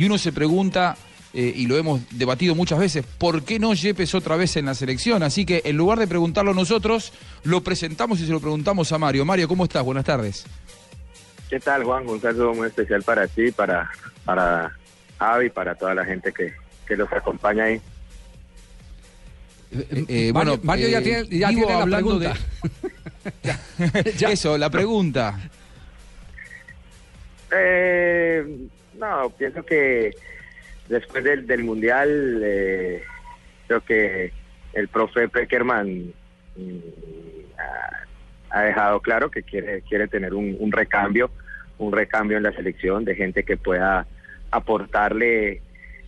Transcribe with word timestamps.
Y 0.00 0.06
uno 0.06 0.16
se 0.16 0.32
pregunta, 0.32 0.96
eh, 1.34 1.52
y 1.54 1.66
lo 1.66 1.76
hemos 1.76 2.00
debatido 2.12 2.54
muchas 2.54 2.78
veces, 2.78 3.04
¿por 3.18 3.42
qué 3.42 3.58
no 3.58 3.74
Yepes 3.74 4.14
otra 4.14 4.34
vez 4.36 4.56
en 4.56 4.64
la 4.64 4.74
selección? 4.74 5.22
Así 5.22 5.44
que 5.44 5.60
en 5.66 5.76
lugar 5.76 5.98
de 5.98 6.06
preguntarlo 6.06 6.54
nosotros, 6.54 7.12
lo 7.44 7.62
presentamos 7.62 8.18
y 8.20 8.24
se 8.24 8.32
lo 8.32 8.40
preguntamos 8.40 8.90
a 8.92 8.98
Mario. 8.98 9.26
Mario, 9.26 9.46
¿cómo 9.46 9.64
estás? 9.64 9.84
Buenas 9.84 10.06
tardes. 10.06 10.46
¿Qué 11.50 11.60
tal, 11.60 11.84
Juan? 11.84 12.08
Un 12.08 12.18
saludo 12.18 12.54
muy 12.54 12.68
especial 12.68 13.02
para 13.02 13.28
ti, 13.28 13.52
para, 13.52 13.90
para 14.24 14.74
Javi, 15.18 15.50
para 15.50 15.74
toda 15.74 15.94
la 15.94 16.06
gente 16.06 16.32
que, 16.32 16.54
que 16.88 16.96
los 16.96 17.12
acompaña 17.12 17.64
ahí. 17.64 17.78
Eh, 19.72 20.04
eh, 20.08 20.30
bueno, 20.32 20.58
Mario 20.62 20.88
ya 20.88 21.00
eh, 21.00 21.02
tiene, 21.02 21.38
ya 21.38 21.48
digo, 21.50 21.60
tiene 21.66 21.74
la 21.74 21.82
hablando 21.82 22.18
pregunta. 22.18 22.40
de- 24.02 24.32
Eso, 24.32 24.56
la 24.56 24.70
pregunta. 24.70 25.38
Eh, 27.52 28.66
no, 29.00 29.30
pienso 29.30 29.64
que 29.64 30.10
después 30.88 31.24
del, 31.24 31.46
del 31.46 31.64
Mundial, 31.64 32.40
eh, 32.44 33.02
creo 33.66 33.80
que 33.80 34.32
el 34.74 34.88
profe 34.88 35.28
Peckerman 35.28 36.12
mm, 36.56 36.78
ha, 38.50 38.62
dejado 38.62 39.00
claro 39.00 39.30
que 39.30 39.42
quiere, 39.42 39.82
quiere 39.82 40.06
tener 40.06 40.34
un, 40.34 40.56
un 40.60 40.70
recambio, 40.70 41.30
un 41.78 41.92
recambio 41.92 42.36
en 42.36 42.42
la 42.42 42.52
selección 42.52 43.04
de 43.04 43.14
gente 43.14 43.42
que 43.42 43.56
pueda 43.56 44.06
aportarle 44.50 45.62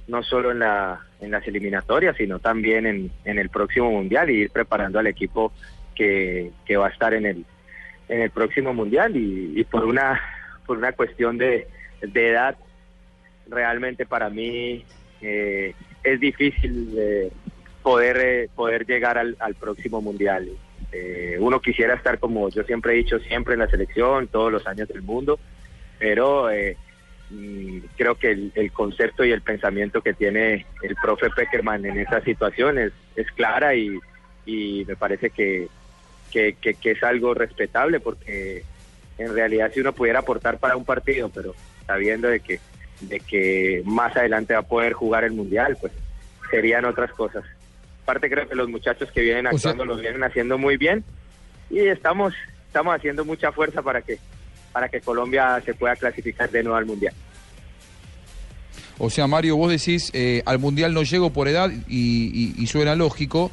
no 0.08 0.22
solo 0.22 0.50
en, 0.50 0.58
la, 0.58 1.00
en 1.20 1.30
las 1.30 1.46
eliminatorias, 1.46 2.16
sino 2.16 2.40
también 2.40 2.86
en, 2.86 3.10
en 3.24 3.38
el 3.38 3.48
próximo 3.48 3.90
Mundial 3.90 4.30
y 4.30 4.42
ir 4.42 4.50
preparando 4.50 4.98
al 4.98 5.06
equipo 5.06 5.52
que, 5.94 6.50
que 6.66 6.76
va 6.76 6.88
a 6.88 6.90
estar 6.90 7.14
en 7.14 7.24
el, 7.24 7.46
en 8.08 8.20
el 8.20 8.30
próximo 8.30 8.74
Mundial. 8.74 9.16
Y, 9.16 9.58
y 9.58 9.64
por 9.64 9.84
una 9.84 10.20
por 10.66 10.78
una 10.78 10.92
cuestión 10.92 11.38
de, 11.38 11.66
de 12.00 12.30
edad, 12.30 12.56
realmente 13.48 14.06
para 14.06 14.30
mí 14.30 14.84
eh, 15.20 15.74
es 16.02 16.20
difícil 16.20 16.94
eh, 16.98 17.30
poder, 17.82 18.16
eh, 18.18 18.48
poder 18.54 18.86
llegar 18.86 19.18
al, 19.18 19.36
al 19.40 19.54
próximo 19.54 20.00
mundial. 20.00 20.48
Eh, 20.92 21.36
uno 21.40 21.60
quisiera 21.60 21.94
estar, 21.94 22.18
como 22.18 22.48
yo 22.50 22.62
siempre 22.64 22.92
he 22.92 22.96
dicho, 22.96 23.18
siempre 23.20 23.54
en 23.54 23.60
la 23.60 23.68
selección, 23.68 24.28
todos 24.28 24.52
los 24.52 24.66
años 24.66 24.88
del 24.88 25.02
mundo, 25.02 25.38
pero 25.98 26.48
mm, 27.30 27.78
creo 27.96 28.14
que 28.16 28.30
el, 28.32 28.52
el 28.54 28.72
concepto 28.72 29.24
y 29.24 29.32
el 29.32 29.40
pensamiento 29.42 30.02
que 30.02 30.12
tiene 30.14 30.66
el 30.82 30.94
profe 31.02 31.30
Peckerman 31.30 31.84
en 31.86 31.98
esa 31.98 32.20
situación 32.22 32.78
es, 32.78 32.92
clara 33.36 33.74
y, 33.74 33.98
y 34.44 34.84
me 34.86 34.96
parece 34.96 35.30
que, 35.30 35.68
que- 36.30 36.54
que 36.74 36.90
es 36.90 37.02
algo 37.02 37.32
respetable 37.34 38.00
porque 38.00 38.64
en 39.18 39.34
realidad 39.34 39.70
si 39.72 39.80
uno 39.80 39.92
pudiera 39.92 40.18
aportar 40.20 40.58
para 40.58 40.76
un 40.76 40.84
partido, 40.84 41.30
pero 41.30 41.54
sabiendo 41.86 42.28
de 42.28 42.40
que 42.40 42.58
de 43.02 43.20
que 43.20 43.82
más 43.84 44.16
adelante 44.16 44.54
va 44.54 44.60
a 44.60 44.62
poder 44.66 44.92
jugar 44.92 45.24
el 45.24 45.32
mundial, 45.32 45.76
pues 45.80 45.92
serían 46.50 46.84
otras 46.84 47.10
cosas. 47.12 47.44
Aparte 48.02 48.28
creo 48.30 48.48
que 48.48 48.54
los 48.54 48.68
muchachos 48.68 49.10
que 49.12 49.20
vienen 49.20 49.46
O 49.46 49.58
sea- 49.58 49.70
actuando 49.70 49.84
lo 49.94 50.00
vienen 50.00 50.24
haciendo 50.24 50.58
muy 50.58 50.76
bien 50.76 51.04
y 51.70 51.78
estamos 51.80 52.34
estamos 52.66 52.94
haciendo 52.96 53.24
mucha 53.24 53.52
fuerza 53.52 53.82
para 53.82 54.00
que 54.02 54.18
para 54.72 54.88
que 54.88 55.00
Colombia 55.00 55.60
se 55.64 55.74
pueda 55.74 55.94
clasificar 55.96 56.50
de 56.50 56.62
nuevo 56.62 56.76
al 56.78 56.86
mundial. 56.86 57.12
O 58.98 59.10
sea, 59.10 59.26
Mario, 59.26 59.56
vos 59.56 59.70
decís, 59.70 60.10
eh, 60.14 60.42
al 60.46 60.58
Mundial 60.58 60.94
no 60.94 61.02
llego 61.02 61.30
por 61.30 61.48
edad 61.48 61.70
y, 61.88 62.30
y- 62.32 62.54
y 62.62 62.66
suena 62.66 62.94
lógico, 62.94 63.50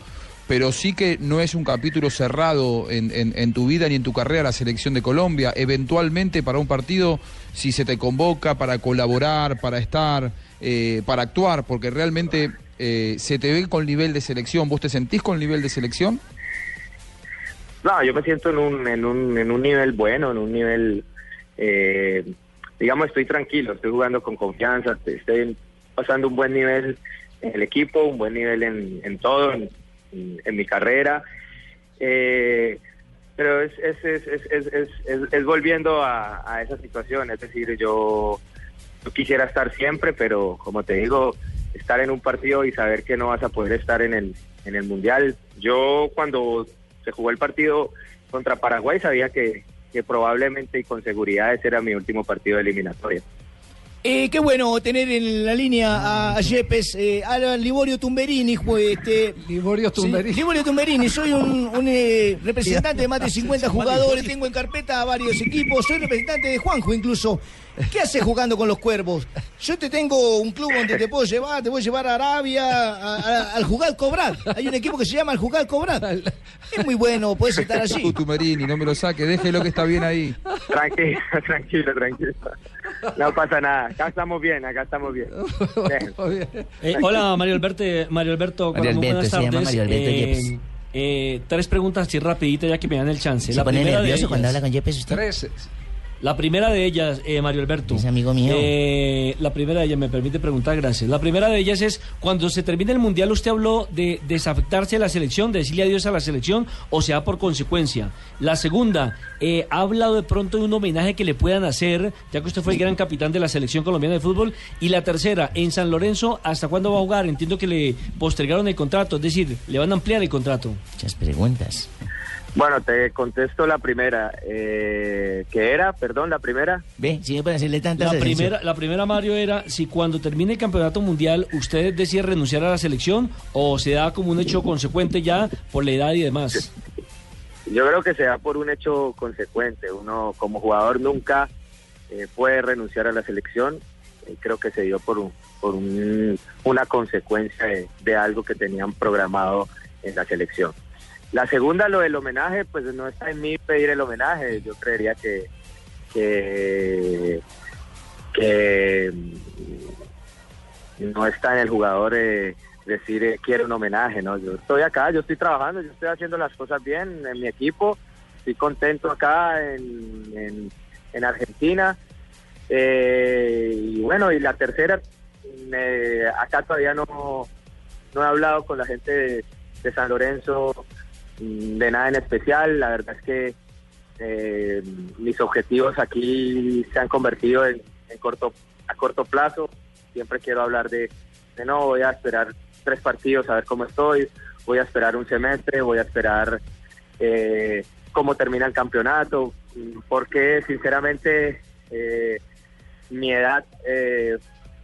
pero 0.50 0.72
sí 0.72 0.94
que 0.94 1.20
no 1.22 1.42
es 1.42 1.54
un 1.54 1.64
capítulo 1.64 2.10
cerrado 2.10 2.90
en, 2.90 3.12
en- 3.14 3.54
tu 3.54 3.68
vida 3.68 3.88
ni 3.88 3.94
en 3.94 4.02
tu 4.02 4.14
carrera 4.14 4.42
la 4.46 4.52
selección 4.52 4.96
de 4.96 5.04
Colombia. 5.04 5.54
Eventualmente 5.56 6.42
para 6.42 6.58
un 6.58 6.66
partido, 6.66 7.20
si 7.54 7.72
se 7.72 7.86
te 7.86 8.00
convoca 8.00 8.56
para 8.56 8.80
colaborar, 8.80 9.62
para 9.62 9.78
estar, 9.78 10.32
eh, 10.60 11.04
para 11.06 11.22
actuar, 11.22 11.66
porque 11.66 11.92
realmente 11.92 12.50
eh, 12.80 13.16
se 13.20 13.38
te 13.38 13.54
ve 13.54 13.70
con 13.70 13.86
nivel 13.86 14.12
de 14.12 14.22
selección, 14.22 14.68
¿vos 14.70 14.82
te 14.82 14.90
sentís 14.90 15.22
con 15.22 15.38
nivel 15.38 15.62
de 15.62 15.70
selección? 15.70 16.20
No, 17.84 18.04
yo 18.04 18.12
me 18.12 18.24
siento 18.24 18.50
en 18.50 18.58
un, 18.58 18.88
en 18.88 19.06
un, 19.06 19.38
en 19.38 19.52
un 19.52 19.62
nivel 19.62 19.92
bueno, 19.92 20.32
en 20.32 20.38
un 20.40 20.52
nivel, 20.52 21.04
eh, 21.58 22.26
digamos, 22.80 23.06
estoy 23.06 23.26
tranquilo, 23.26 23.74
estoy 23.74 23.92
jugando 23.92 24.24
con 24.24 24.36
confianza, 24.36 24.98
estoy 25.06 25.56
pasando 25.94 26.28
un 26.28 26.36
buen 26.36 26.56
nivel 26.56 26.98
en 27.42 27.54
el 27.54 27.62
equipo, 27.62 28.04
un 28.04 28.18
buen 28.18 28.34
nivel 28.34 28.64
en, 28.64 29.00
en 29.04 29.20
todo, 29.20 29.54
en, 29.54 29.70
en- 30.12 30.42
en 30.44 30.56
mi 30.56 30.66
carrera. 30.66 31.24
Eh, 32.00 32.80
pero 33.36 33.62
es, 33.62 33.72
es, 33.80 34.04
es- 34.04 35.34
es 35.34 35.46
volviendo 35.46 36.04
a, 36.04 36.42
a 36.46 36.62
esa 36.62 36.78
situación, 36.78 37.32
es 37.32 37.40
decir, 37.40 37.78
yo, 37.78 38.40
yo 39.06 39.12
quisiera 39.12 39.46
estar 39.46 39.74
siempre, 39.74 40.12
pero 40.14 40.58
como 40.62 40.84
te 40.84 40.94
digo, 40.96 41.36
estar 41.74 42.00
en 42.02 42.10
un 42.12 42.20
partido 42.20 42.66
y 42.66 42.72
saber 42.74 43.04
que 43.04 43.16
no 43.18 43.28
vas 43.28 43.42
a 43.44 43.50
poder 43.50 43.80
estar 43.80 44.02
en 44.02 44.14
el, 44.14 44.36
en 44.66 44.76
el 44.76 44.84
Mundial. 44.84 45.38
Yo 45.58 46.10
cuando 46.16 46.68
se 47.06 47.12
jugó 47.12 47.30
el 47.30 47.38
partido 47.38 47.92
contra 48.30 48.58
Paraguay 48.58 49.00
sabía 49.00 49.30
que, 49.30 49.64
que 49.94 50.04
probablemente 50.04 50.80
y 50.80 50.84
con 50.84 51.02
seguridad 51.02 51.54
ese 51.54 51.68
era 51.70 51.82
mi 51.82 51.96
último 51.96 52.24
partido 52.26 52.58
de 52.58 52.64
eliminatoria. 52.64 53.22
Eh, 54.02 54.30
qué 54.30 54.40
bueno 54.40 54.80
tener 54.80 55.10
en 55.10 55.46
la 55.46 55.54
línea 55.54 55.94
a, 55.98 56.38
a 56.38 56.42
Yepes, 56.42 56.96
eh, 56.96 57.22
a 57.24 57.38
Liborio 57.58 57.98
Tumberini. 58.00 58.58
pues, 58.58 58.98
Este, 58.98 59.36
Liborio 59.50 59.92
Tumberini. 59.92 60.34
Sí, 60.34 60.40
Liborio 60.40 60.64
Tumberini, 60.64 61.10
soy 61.10 61.34
un, 61.34 61.68
un, 61.68 61.86
eh, 61.88 62.38
representante 62.44 63.02
de 63.02 63.08
más 63.10 63.20
de 63.20 63.30
50 63.30 63.68
jugadores, 63.68 64.24
tengo 64.26 64.46
en 64.46 64.54
carpeta 64.54 65.02
a 65.02 65.06
varios 65.06 65.42
equipos, 65.42 65.86
soy 65.86 65.98
representante 65.98 66.48
de 66.48 66.58
Juanjo 66.58 66.94
incluso. 66.94 67.42
¿Qué 67.92 68.02
haces 68.02 68.22
jugando 68.24 68.58
con 68.58 68.68
los 68.68 68.78
cuervos? 68.80 69.26
Yo 69.62 69.78
te 69.78 69.90
tengo 69.90 70.40
un 70.40 70.52
club 70.52 70.70
donde 70.74 70.98
te 70.98 71.08
puedo 71.08 71.24
llevar, 71.24 71.64
te 71.64 71.70
voy 71.70 71.80
a 71.82 71.84
llevar 71.84 72.08
a 72.08 72.16
Arabia, 72.16 72.66
a- 72.70 73.16
a- 73.18 73.54
al 73.56 73.64
Jugal 73.64 73.96
Cobrar. 73.96 74.38
Hay 74.56 74.68
un 74.68 74.74
equipo 74.74 74.98
que 74.98 75.06
se 75.06 75.16
llama 75.16 75.32
el 75.34 75.38
Jugal 75.38 75.66
Cobrar. 75.68 76.02
Es 76.76 76.86
muy 76.86 76.96
bueno, 76.96 77.36
puedes 77.36 77.58
estar 77.58 77.82
allí. 77.82 78.12
Tumerini, 78.14 78.66
no 78.66 78.76
me 78.76 78.84
lo 78.86 78.94
saque, 78.96 79.26
déjelo 79.26 79.62
que 79.62 79.70
está 79.70 79.84
bien 79.86 80.04
ahí. 80.04 80.36
Tranquilo, 80.68 81.20
tranquilo, 81.46 81.94
tranquilo. 81.94 82.34
No 83.18 83.34
pasa 83.34 83.62
nada, 83.62 83.88
acá 83.88 84.08
estamos 84.10 84.42
bien, 84.42 84.64
acá 84.66 84.82
estamos 84.84 85.14
bien. 85.14 85.30
Bien. 85.88 86.68
Eh, 86.82 86.96
hola, 87.02 87.36
Mario 87.38 87.56
Alberto. 87.56 87.84
Mario 88.10 88.34
Alberto, 88.34 88.74
Mario 88.74 88.94
muy 88.96 89.08
Alberto, 89.08 89.16
buenas 89.16 89.30
se 89.30 89.38
llama 89.38 89.52
tardes. 89.52 89.66
Mario 89.66 89.82
Alberto 89.84 90.10
Eh, 90.10 90.60
eh, 90.94 91.42
tres 91.48 91.68
preguntas 91.68 92.08
así 92.08 92.20
rapidito 92.20 92.68
ya 92.68 92.78
que 92.78 92.88
me 92.88 92.98
dan 92.98 93.10
el 93.10 93.20
chance. 93.20 93.54
¿Se 93.54 93.64
pone 93.64 93.78
primera 93.80 93.98
de 94.02 94.08
nervioso 94.08 94.28
cuando 94.28 94.48
habla 94.48 94.62
con 94.62 94.72
Yepes 94.72 94.98
usted? 94.98 95.16
Tres. 95.16 95.50
La 96.22 96.36
primera 96.36 96.70
de 96.70 96.84
ellas, 96.86 97.22
eh, 97.26 97.42
Mario 97.42 97.62
Alberto. 97.62 97.96
Es 97.96 98.04
amigo 98.04 98.34
mío. 98.34 98.54
Eh, 98.58 99.36
la 99.40 99.54
primera 99.54 99.80
de 99.80 99.86
ellas, 99.86 99.98
me 99.98 100.10
permite 100.10 100.40
preguntar, 100.40 100.76
gracias. 100.76 101.10
La 101.10 101.20
primera 101.20 101.48
de 101.48 101.58
ellas 101.58 101.82
es, 101.82 102.02
cuando 102.20 102.50
se 102.50 102.62
termine 102.62 102.92
el 102.92 103.00
Mundial, 103.00 103.32
¿usted 103.32 103.52
habló 103.52 103.88
de 103.92 104.20
desafectarse 104.28 104.98
de 104.98 105.00
la 105.00 105.08
selección, 105.08 105.54
de 105.54 105.60
decirle 105.60 105.84
adiós 105.84 106.06
a 106.06 106.12
la 106.12 106.20
selección, 106.20 106.68
o 106.90 107.02
sea, 107.02 107.24
por 107.24 107.38
consecuencia? 107.38 108.12
La 108.42 108.58
segunda, 108.58 109.18
eh, 109.40 109.66
¿ha 109.70 109.80
hablado 109.80 110.16
de 110.16 110.24
pronto 110.24 110.58
de 110.58 110.66
un 110.66 110.74
homenaje 110.74 111.14
que 111.14 111.24
le 111.24 111.36
puedan 111.36 111.64
hacer, 111.64 112.14
ya 112.34 112.42
que 112.42 112.48
usted 112.48 112.62
fue 112.62 112.74
el 112.74 112.80
gran 112.80 112.96
capitán 112.96 113.32
de 113.32 113.40
la 113.40 113.48
selección 113.48 113.86
colombiana 113.86 114.16
de 114.16 114.20
fútbol? 114.20 114.54
Y 114.82 114.90
la 114.90 115.06
tercera, 115.06 115.52
en 115.54 115.72
San 115.72 115.90
Lorenzo, 115.90 116.42
¿hasta 116.44 116.68
cuándo 116.68 116.92
va 116.92 116.98
a 116.98 117.02
jugar? 117.02 117.28
Entiendo 117.28 117.58
que 117.58 117.68
le 117.68 117.96
postergaron 118.18 118.68
el 118.68 118.76
contrato, 118.76 119.16
es 119.16 119.22
decir, 119.22 119.56
le 119.68 119.80
van 119.80 119.92
a 119.92 119.94
ampliar 119.94 120.22
el 120.22 120.28
contrato. 120.28 120.74
Muchas 120.96 121.16
preguntas. 121.16 121.88
Bueno, 122.56 122.82
te 122.82 123.12
contesto 123.12 123.68
la 123.68 123.78
primera. 123.78 124.32
Eh, 124.44 125.46
¿Qué 125.52 125.72
era? 125.72 125.94
Perdón, 125.94 126.30
la 126.32 126.40
primera. 126.40 126.84
Ve, 126.98 127.20
si 127.22 127.36
me 127.36 127.44
pueden 127.44 127.58
hacerle 127.58 127.80
tantas 127.80 128.12
La 128.14 128.20
primera, 128.20 128.62
la 128.64 128.74
primera, 128.74 129.06
Mario, 129.06 129.36
era 129.36 129.64
si 129.68 129.86
cuando 129.86 130.20
termine 130.20 130.54
el 130.54 130.58
campeonato 130.60 131.00
mundial 131.00 131.48
usted 131.54 131.94
decide 131.94 132.24
renunciar 132.24 132.64
a 132.64 132.72
la 132.72 132.78
selección 132.78 133.30
o 133.54 133.78
se 133.80 133.92
da 133.92 134.12
como 134.14 134.32
un 134.32 134.40
hecho 134.40 134.64
consecuente 134.64 135.22
ya 135.22 135.48
por 135.72 135.86
la 135.86 135.92
edad 135.92 136.14
y 136.14 136.22
demás. 136.24 136.72
Yo 137.72 137.86
creo 137.88 138.02
que 138.02 138.16
se 138.16 138.24
da 138.24 138.38
por 138.40 138.58
un 138.58 138.70
hecho 138.70 139.14
consecuente. 139.18 139.92
Uno 139.92 140.34
como 140.38 140.60
jugador 140.60 141.00
nunca 141.00 141.48
eh, 142.10 142.26
puede 142.36 142.62
renunciar 142.64 143.06
a 143.08 143.12
la 143.12 143.22
selección. 143.22 143.78
Eh, 144.28 144.36
creo 144.40 144.58
que 144.58 144.72
se 144.72 144.82
dio 144.82 144.98
por, 145.00 145.20
un, 145.20 145.32
por 145.62 145.76
un- 145.76 146.40
una 146.64 146.86
consecuencia 146.88 147.68
de, 147.68 147.88
de 148.02 148.16
algo 148.16 148.42
que 148.44 148.56
tenían 148.56 148.92
programado 148.94 149.70
en 150.02 150.16
la 150.16 150.26
selección. 150.26 150.72
La 151.32 151.46
segunda, 151.46 151.88
lo 151.90 152.00
del 152.00 152.16
homenaje, 152.16 152.66
pues 152.66 152.86
no 152.86 153.08
está 153.08 153.30
en 153.30 153.42
mí 153.42 153.58
pedir 153.58 153.92
el 153.92 154.02
homenaje. 154.02 154.62
Yo 154.62 154.74
creería 154.76 155.14
que, 155.16 155.46
que, 156.14 157.42
mm, 159.14 161.12
no 161.14 161.28
está 161.28 161.54
en 161.54 161.60
el 161.60 161.70
jugador 161.70 162.14
eh, 162.16 162.56
decir 162.86 163.24
eh, 163.24 163.40
quiero 163.42 163.66
un 163.66 163.72
homenaje, 163.72 164.22
¿no? 164.22 164.38
Yo 164.38 164.56
estoy 164.56 164.82
acá, 164.82 165.12
yo 165.12 165.20
estoy 165.20 165.36
trabajando, 165.36 165.82
yo 165.82 165.92
estoy 165.92 166.10
haciendo 166.10 166.38
las 166.38 166.54
cosas 166.54 166.84
bien 166.84 167.26
en 167.26 167.40
mi 167.40 167.48
equipo, 167.48 167.98
estoy 168.40 168.56
contento 168.56 169.12
acá 169.12 169.74
en, 169.74 170.32
en, 170.36 170.72
en 171.14 171.24
Argentina. 171.24 171.98
Eh, 172.70 173.74
y 173.76 174.02
bueno, 174.02 174.32
y 174.32 174.40
la 174.40 174.54
tercera, 174.54 175.02
acá 176.40 176.62
todavía 176.62 176.94
no, 176.94 177.48
no 178.14 178.24
he 178.24 178.28
hablado 178.28 178.64
con 178.64 178.78
la 178.78 178.86
gente 178.86 179.44
de, 179.84 179.94
San 179.94 180.10
Lorenzo 180.10 180.86
de 181.40 181.92
nada 181.92 182.10
en 182.10 182.16
especial. 182.16 182.80
La 182.80 182.90
verdad 182.90 183.16
es 183.16 183.22
que 183.24 183.56
eh, 184.20 184.84
mis 185.18 185.40
objetivos 185.40 185.98
aquí 185.98 186.86
se 186.92 187.00
han 187.00 187.08
convertido 187.08 187.66
en, 187.66 187.82
en 188.10 188.18
corto 188.18 188.54
a 188.88 188.96
corto 188.96 189.24
plazo. 189.24 189.70
siempre 190.14 190.40
quiero 190.40 190.62
hablar 190.62 190.90
de, 190.90 191.10
de 191.56 191.66
no, 191.66 191.86
voy 191.86 192.02
a 192.02 192.10
esperar 192.10 192.54
tres 192.84 193.00
partidos 193.00 193.50
a 193.50 193.56
ver 193.56 193.66
cómo 193.66 193.86
estoy, 193.86 194.28
voy 194.66 194.80
a 194.80 194.84
esperar 194.84 195.16
un 195.16 195.28
semestre, 195.28 195.82
voy 195.82 196.00
a 196.00 196.02
esperar 196.02 196.60
eh, 197.20 197.86
cómo 198.12 198.36
termina 198.36 198.66
el 198.66 198.74
campeonato, 198.74 199.54
porque 200.08 200.64
sinceramente 200.66 201.62
eh, 201.92 202.40
mi 203.10 203.32
edad 203.32 203.64
eh, 203.86 204.38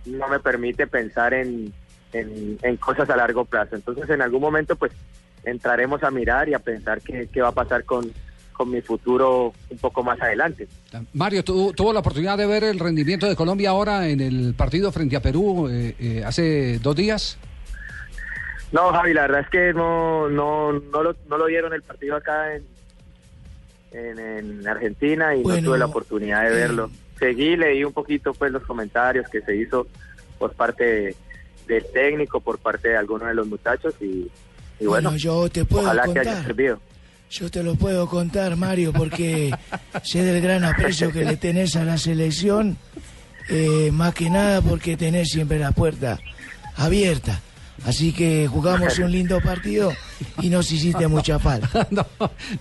no 0.05 0.27
me 0.27 0.39
permite 0.39 0.87
pensar 0.87 1.33
en, 1.33 1.73
en, 2.13 2.57
en 2.61 2.77
cosas 2.77 3.09
a 3.09 3.15
largo 3.17 3.45
plazo. 3.45 3.75
Entonces 3.75 4.09
en 4.09 4.21
algún 4.21 4.41
momento 4.41 4.75
pues 4.75 4.91
entraremos 5.45 6.03
a 6.03 6.11
mirar 6.11 6.49
y 6.49 6.53
a 6.53 6.59
pensar 6.59 7.01
qué, 7.01 7.27
qué 7.31 7.41
va 7.41 7.49
a 7.49 7.53
pasar 7.53 7.83
con, 7.83 8.11
con 8.53 8.69
mi 8.69 8.81
futuro 8.81 9.53
un 9.69 9.77
poco 9.77 10.03
más 10.03 10.19
adelante. 10.21 10.67
Mario, 11.13 11.43
¿tu- 11.43 11.73
¿tuvo 11.73 11.93
la 11.93 11.99
oportunidad 11.99 12.37
de 12.37 12.45
ver 12.47 12.63
el 12.63 12.79
rendimiento 12.79 13.27
de 13.27 13.35
Colombia 13.35 13.69
ahora 13.69 14.07
en 14.07 14.19
el 14.21 14.53
partido 14.55 14.91
frente 14.91 15.15
a 15.15 15.21
Perú 15.21 15.67
eh, 15.69 15.95
eh, 15.99 16.23
hace 16.25 16.79
dos 16.79 16.95
días? 16.95 17.37
No, 18.71 18.91
Javi, 18.91 19.13
la 19.13 19.21
verdad 19.21 19.41
es 19.41 19.49
que 19.49 19.73
no, 19.73 20.29
no, 20.29 20.73
no, 20.73 21.03
lo, 21.03 21.15
no 21.29 21.37
lo 21.37 21.45
dieron 21.45 21.73
el 21.73 21.81
partido 21.83 22.15
acá 22.15 22.55
en, 22.55 22.63
en, 23.91 24.19
en 24.19 24.67
Argentina 24.67 25.35
y 25.35 25.43
Bueno, 25.43 25.61
no 25.61 25.67
tuve 25.67 25.77
la 25.77 25.85
oportunidad 25.85 26.41
de 26.43 26.49
eh. 26.49 26.51
verlo. 26.55 26.89
Seguí, 27.19 27.55
leí 27.55 27.83
un 27.83 27.93
poquito 27.93 28.33
pues 28.33 28.51
los 28.51 28.63
comentarios 28.63 29.29
que 29.29 29.41
se 29.41 29.55
hizo 29.55 29.87
por 30.37 30.53
parte 30.53 30.83
de- 30.83 31.15
del 31.67 31.85
técnico, 31.91 32.39
por 32.41 32.57
parte 32.59 32.89
de 32.89 32.97
algunos 32.97 33.27
de 33.27 33.33
los 33.35 33.47
muchachos 33.47 33.95
y, 34.01 34.29
y 34.79 34.85
bueno, 34.85 35.09
Bueno, 35.09 35.17
yo 35.17 35.49
te 35.49 35.65
puedo 35.65 35.85
ojalá 35.85 36.03
que 36.03 36.19
haya 36.19 36.23
contar. 36.23 36.45
servido. 36.45 36.79
Yo 37.29 37.49
te 37.49 37.63
lo 37.63 37.75
puedo 37.75 38.07
contar, 38.07 38.55
Mario, 38.55 38.93
porque 38.93 39.51
sé 40.03 40.23
del 40.23 40.41
gran 40.41 40.63
aprecio 40.63 41.11
que 41.11 41.25
le 41.25 41.37
tenés 41.37 41.75
a 41.75 41.83
la 41.83 41.97
selección, 41.97 42.77
eh, 43.49 43.89
más 43.91 44.13
que 44.13 44.29
nada 44.29 44.61
porque 44.61 44.95
tenés 44.97 45.29
siempre 45.29 45.57
la 45.59 45.71
puerta 45.71 46.19
abierta. 46.77 47.41
Así 47.83 48.13
que 48.13 48.47
jugamos 48.47 48.97
un 48.99 49.11
lindo 49.11 49.41
partido 49.41 49.91
y 50.41 50.49
nos 50.49 50.71
hiciste 50.71 51.07
mucha 51.07 51.39
falta. 51.39 51.87
no, 51.91 52.05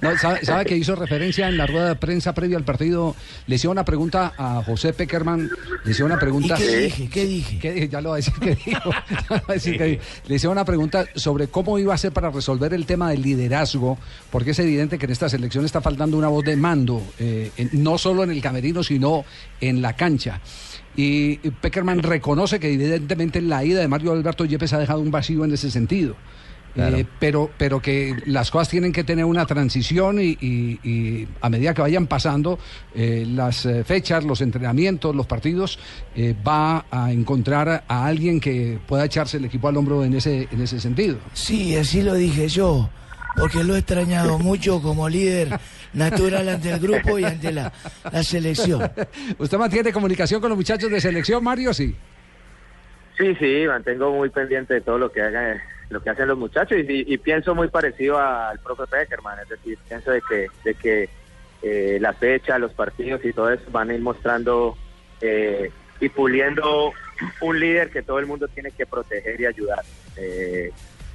no, 0.00 0.18
sabe, 0.18 0.44
sabe 0.44 0.64
que 0.66 0.76
hizo 0.76 0.96
referencia 0.96 1.48
en 1.48 1.56
la 1.56 1.66
rueda 1.66 1.88
de 1.90 1.94
prensa 1.94 2.34
previa 2.34 2.56
al 2.56 2.64
partido. 2.64 3.14
Le 3.46 3.54
hicieron 3.54 3.72
una 3.72 3.84
pregunta 3.84 4.32
a 4.36 4.62
José 4.64 4.92
Peckerman. 4.92 5.48
Le 5.84 5.90
hicieron 5.90 6.10
una 6.10 6.18
¿Y 6.18 6.20
pregunta. 6.20 6.56
qué 6.56 6.76
dije? 6.78 7.08
¿Qué 7.08 7.24
dije? 7.26 7.58
¿Qué? 7.58 7.88
Ya 7.88 8.00
lo 8.00 8.10
va 8.10 8.16
a 8.16 8.18
decir 8.18 8.34
que 8.34 8.56
dijo. 8.56 8.90
Ya 9.10 9.24
lo 9.30 9.36
va 9.36 9.44
a 9.48 9.52
decir 9.52 9.78
que 9.78 9.84
dijo. 9.84 10.02
Le 10.26 10.34
hicieron 10.34 10.52
una 10.58 10.64
pregunta 10.64 11.04
sobre 11.14 11.46
cómo 11.48 11.78
iba 11.78 11.94
a 11.94 11.98
ser 11.98 12.12
para 12.12 12.30
resolver 12.30 12.74
el 12.74 12.84
tema 12.84 13.10
del 13.10 13.22
liderazgo, 13.22 13.98
porque 14.30 14.50
es 14.50 14.58
evidente 14.58 14.98
que 14.98 15.06
en 15.06 15.12
esta 15.12 15.28
selección 15.28 15.64
está 15.64 15.80
faltando 15.80 16.18
una 16.18 16.28
voz 16.28 16.44
de 16.44 16.56
mando, 16.56 17.00
eh, 17.20 17.52
en- 17.56 17.70
no 17.84 17.98
solo 17.98 18.24
en 18.24 18.30
el 18.32 18.42
camerino, 18.42 18.82
sino 18.82 19.24
en 19.60 19.80
la 19.80 19.94
cancha. 19.94 20.40
Y 20.96 21.36
Peckerman 21.36 22.02
reconoce 22.02 22.60
que 22.60 22.72
evidentemente 22.72 23.40
la 23.42 23.64
ida 23.64 23.80
de 23.80 23.88
Mario 23.88 24.12
Alberto 24.12 24.44
Yepes 24.44 24.72
ha 24.72 24.78
dejado 24.78 25.00
un 25.00 25.10
vacío 25.10 25.44
en 25.44 25.52
ese 25.52 25.70
sentido. 25.70 26.14
Eh, 26.76 27.04
pero, 27.20 27.52
pero 27.56 27.80
que 27.80 28.16
las 28.26 28.50
cosas 28.50 28.68
tienen 28.68 28.90
que 28.92 29.04
tener 29.04 29.24
una 29.24 29.46
transición 29.46 30.20
y, 30.20 30.36
y- 30.40 30.80
y 30.82 31.28
a 31.40 31.48
medida 31.48 31.72
que 31.72 31.80
vayan 31.82 32.08
pasando 32.08 32.58
eh, 32.96 33.24
las 33.28 33.64
eh, 33.64 33.84
fechas, 33.84 34.24
los 34.24 34.40
entrenamientos, 34.40 35.14
los 35.14 35.24
partidos, 35.26 35.78
eh, 36.16 36.34
va 36.46 36.84
a 36.90 37.12
encontrar 37.12 37.84
a 37.86 38.06
alguien 38.06 38.40
que 38.40 38.80
pueda 38.88 39.04
echarse 39.04 39.36
el 39.36 39.44
equipo 39.44 39.68
al 39.68 39.76
hombro 39.76 40.04
en 40.04 40.14
ese, 40.14 40.48
en 40.50 40.60
ese 40.62 40.80
sentido. 40.80 41.18
Sí, 41.32 41.76
así 41.76 42.02
lo 42.02 42.14
dije 42.14 42.48
yo, 42.48 42.90
porque 43.36 43.64
lo 43.64 43.74
he 43.74 43.78
extrañado 43.78 44.38
mucho 44.38 44.80
como 44.80 45.08
líder 45.08 45.48
natural 45.92 46.48
ante 46.48 46.70
el 46.70 46.80
grupo 46.80 47.18
y 47.18 47.24
ante 47.24 47.52
la, 47.52 47.72
la 48.10 48.22
selección. 48.22 48.90
¿Usted 49.38 49.58
mantiene 49.58 49.92
comunicación 49.92 50.40
con 50.40 50.50
los 50.50 50.56
muchachos 50.58 50.90
de 50.90 51.00
selección, 51.00 51.42
Mario? 51.42 51.72
Sí. 51.74 51.94
Sí, 53.16 53.34
sí, 53.36 53.64
mantengo 53.68 54.12
muy 54.12 54.28
pendiente 54.30 54.74
de 54.74 54.80
todo 54.80 54.98
lo 54.98 55.12
que 55.12 55.22
haga, 55.22 55.62
lo 55.88 56.02
que 56.02 56.10
hacen 56.10 56.26
los 56.26 56.36
muchachos 56.36 56.78
y, 56.78 57.04
y 57.12 57.18
pienso 57.18 57.54
muy 57.54 57.68
parecido 57.68 58.18
al 58.18 58.58
profe 58.58 58.82
Peckerman, 58.90 59.38
es 59.38 59.48
decir, 59.50 59.78
pienso 59.88 60.10
de 60.10 60.20
que, 60.28 60.46
de 60.64 60.74
que 60.74 61.08
eh, 61.62 61.98
la 62.00 62.12
fecha, 62.12 62.58
los 62.58 62.72
partidos 62.72 63.24
y 63.24 63.32
todo 63.32 63.52
eso 63.52 63.62
van 63.70 63.90
a 63.90 63.94
ir 63.94 64.00
mostrando 64.00 64.76
eh, 65.20 65.70
y 66.00 66.08
puliendo 66.08 66.92
un 67.40 67.60
líder 67.60 67.90
que 67.90 68.02
todo 68.02 68.18
el 68.18 68.26
mundo 68.26 68.48
tiene 68.48 68.72
que 68.72 68.84
proteger 68.84 69.40
y 69.40 69.46
ayudar. 69.46 69.84
eh, 70.16 70.72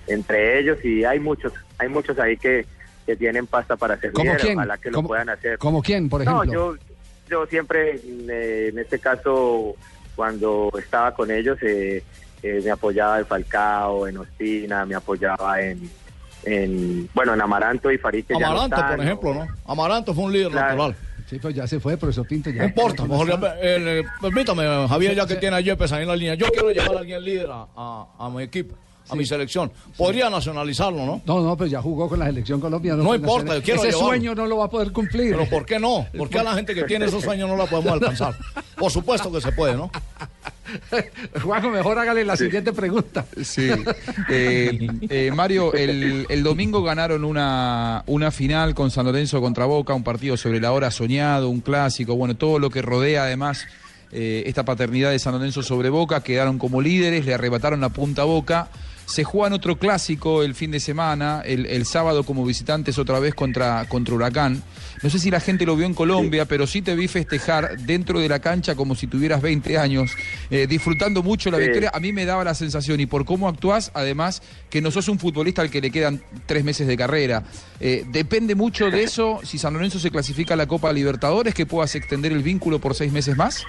entre 0.10 0.60
ellos 0.60 0.84
y 0.84 1.04
hay 1.06 1.20
muchos, 1.20 1.54
hay 1.78 1.88
muchos 1.90 2.18
ahí 2.20 2.36
que, 2.38 2.66
que 3.06 3.16
tienen 3.16 3.48
pasta 3.48 3.76
para 3.78 3.98
ser 4.00 4.12
¿Cómo 4.12 4.36
quién? 4.36 4.58
ojalá 4.58 4.78
que 4.78 4.90
lo 4.90 4.96
¿Cómo- 4.96 5.08
puedan 5.08 5.30
hacer. 5.30 5.58
¿Como 5.58 5.82
quién, 5.82 6.10
por 6.10 6.24
No, 6.26 6.44
ejemplo? 6.44 6.76
yo, 6.76 6.84
yo 7.30 7.46
siempre, 7.48 8.00
eh, 8.04 8.70
en 8.72 8.80
este 8.80 9.00
caso, 9.00 9.76
cuando 10.16 10.72
estaba 10.78 11.14
con 11.14 11.32
ellos, 11.32 11.58
eh, 11.62 12.04
eh, 12.44 12.62
me 12.64 12.72
apoyaba 12.72 13.20
en 13.20 13.26
Falcao, 13.26 14.08
en 14.08 14.18
Ospina, 14.18 14.86
me 14.86 14.96
apoyaba 14.96 15.62
en, 15.62 15.90
en 16.44 17.10
bueno, 17.14 17.34
en 17.34 17.42
Amaranto 17.42 17.92
y 17.92 17.98
Farid. 17.98 18.26
que 18.26 18.34
ya 18.34 18.40
no 18.40 18.46
Amaranto, 18.48 18.76
están, 18.78 18.96
por 18.96 19.06
ejemplo, 19.06 19.34
¿no? 19.34 19.48
Amaranto 19.66 20.14
fue 20.14 20.24
un 20.26 20.34
líder 20.34 20.52
Claro. 20.52 20.68
natural. 20.70 20.96
Sí, 21.30 21.38
pues 21.38 21.54
ya 21.54 21.68
se 21.68 21.80
fue, 21.80 21.96
profesor 21.96 22.26
Pinto. 22.28 22.50
Ya. 22.50 22.64
No 22.64 22.68
importa, 22.70 23.04
mejor 23.06 23.28
ya- 23.28 23.56
eh, 23.62 24.00
eh, 24.00 24.04
permítame, 24.20 24.64
Javier, 24.88 25.14
ya 25.14 25.28
que 25.28 25.36
tiene 25.36 25.58
a 25.58 25.62
Yepes 25.62 25.92
ahí 25.92 26.02
en 26.02 26.08
la 26.08 26.16
línea. 26.16 26.34
Yo 26.34 26.48
quiero 26.48 26.72
llevar 26.72 26.96
a 26.96 27.00
alguien 27.02 27.24
líder 27.24 27.50
a, 27.52 27.68
a- 27.76 28.08
a 28.18 28.30
mi 28.32 28.42
equipo, 28.44 28.76
a 29.10 29.16
mi 29.16 29.26
selección. 29.26 29.72
Podría 29.98 30.30
nacionalizarlo, 30.30 31.06
¿no? 31.06 31.22
No, 31.26 31.42
no, 31.42 31.58
pues 31.58 31.72
ya 31.72 31.82
jugó 31.82 32.08
con 32.08 32.20
la 32.20 32.26
selección 32.28 32.60
colombiana. 32.60 33.04
No 33.04 33.16
importa, 33.16 33.56
yo 33.56 33.64
quiero 33.64 33.80
Ese 33.82 33.90
llevarlo. 33.92 34.08
sueño 34.10 34.36
no 34.36 34.46
lo 34.46 34.58
va 34.58 34.66
a 34.66 34.70
poder 34.70 34.92
cumplir. 34.92 35.32
Pero 35.32 35.50
¿por 35.50 35.66
qué 35.66 35.80
no? 35.80 36.06
¿Por 36.18 36.30
qué 36.30 36.40
a 36.40 36.44
la 36.44 36.54
gente 36.54 36.74
que 36.76 36.84
tiene 36.84 37.06
esos 37.06 37.24
sueños 37.24 37.50
no 37.50 37.58
la 37.58 37.66
podemos 37.66 37.94
alcanzar? 37.94 38.36
Por 38.78 38.92
supuesto 38.92 39.32
que 39.32 39.42
se 39.42 39.52
puede, 39.52 39.76
¿no? 39.76 39.92
Juanjo, 41.44 41.70
mejor 41.70 41.98
hágale 41.98 42.24
la 42.24 42.38
siguiente 42.38 42.72
pregunta. 42.74 43.26
Sí. 43.44 43.70
Eh, 44.30 44.88
eh, 45.10 45.32
Mario, 45.34 45.74
el, 45.74 46.26
el 46.30 46.44
domingo 46.44 46.84
ganaron 46.84 47.24
una, 47.24 48.04
una 48.06 48.32
final 48.32 48.76
con 48.76 48.92
San 48.92 49.06
Lorenzo 49.06 49.42
contra 49.42 49.66
Boca, 49.66 49.94
un 49.94 50.04
partido 50.04 50.38
sobre 50.38 50.60
la 50.62 50.72
hora 50.72 50.92
soñado, 50.92 51.50
un 51.50 51.62
clásico, 51.62 52.16
bueno, 52.16 52.36
todo 52.36 52.60
lo 52.60 52.70
que 52.70 52.82
rodea 52.84 53.24
además 53.24 53.66
eh, 54.12 54.44
esta 54.46 54.64
paternidad 54.66 55.12
de 55.12 55.20
San 55.20 55.34
Lorenzo 55.34 55.64
sobre 55.64 55.90
Boca, 55.90 56.22
quedaron 56.22 56.58
como 56.58 56.82
líderes, 56.82 57.26
le 57.26 57.34
arrebataron 57.34 57.82
la 57.82 57.90
punta 57.90 58.24
a 58.24 58.26
Boca. 58.26 58.70
Se 59.10 59.24
juegan 59.24 59.54
otro 59.54 59.76
clásico 59.80 60.44
el 60.44 60.54
fin 60.54 60.70
de 60.70 60.80
semana, 60.80 61.42
el, 61.44 61.66
el 61.66 61.86
sábado 61.88 62.24
como 62.24 62.46
visitantes 62.46 63.00
otra 63.00 63.20
vez 63.20 63.34
contra, 63.34 63.86
contra 63.90 64.14
Huracán. 64.14 64.62
No 65.02 65.10
sé 65.10 65.18
si 65.18 65.32
la 65.32 65.40
gente 65.40 65.66
lo 65.66 65.76
vio 65.76 65.88
en 65.88 65.96
Colombia, 65.96 66.46
pero 66.46 66.68
sí 66.68 66.84
te 66.84 66.94
vi 66.96 67.08
festejar 67.08 67.76
dentro 67.80 68.20
de 68.20 68.30
la 68.30 68.38
cancha 68.40 68.76
como 68.76 68.94
si 68.94 69.08
tuvieras 69.08 69.42
20 69.42 69.80
años, 69.80 70.12
eh, 70.52 70.68
disfrutando 70.68 71.24
mucho 71.24 71.50
la 71.50 71.58
Sí. 71.58 71.64
victoria. 71.64 71.90
A 71.92 72.00
mí 72.00 72.14
me 72.14 72.26
daba 72.26 72.44
la 72.44 72.54
sensación, 72.54 73.00
y 73.00 73.08
por 73.08 73.26
cómo 73.26 73.48
actuás, 73.50 73.90
además, 73.96 74.44
que 74.70 74.80
no 74.80 74.92
sos 74.92 75.08
un 75.08 75.18
futbolista 75.18 75.64
al 75.64 75.72
que 75.72 75.82
le 75.82 75.90
quedan 75.90 76.22
tres 76.46 76.64
meses 76.64 76.86
de 76.86 76.96
carrera. 76.96 77.44
Eh, 77.80 78.06
depende 78.12 78.54
mucho 78.54 78.92
de 78.92 79.02
eso, 79.04 79.40
si 79.44 79.58
San 79.58 79.74
Lorenzo 79.74 79.98
se 79.98 80.12
clasifica 80.12 80.54
a 80.54 80.58
la 80.58 80.68
Copa 80.68 80.94
Libertadores, 80.94 81.56
que 81.56 81.66
puedas 81.66 81.96
extender 81.96 82.32
el 82.32 82.44
vínculo 82.44 82.78
por 82.80 82.94
seis 82.94 83.12
meses 83.12 83.36
más. 83.36 83.64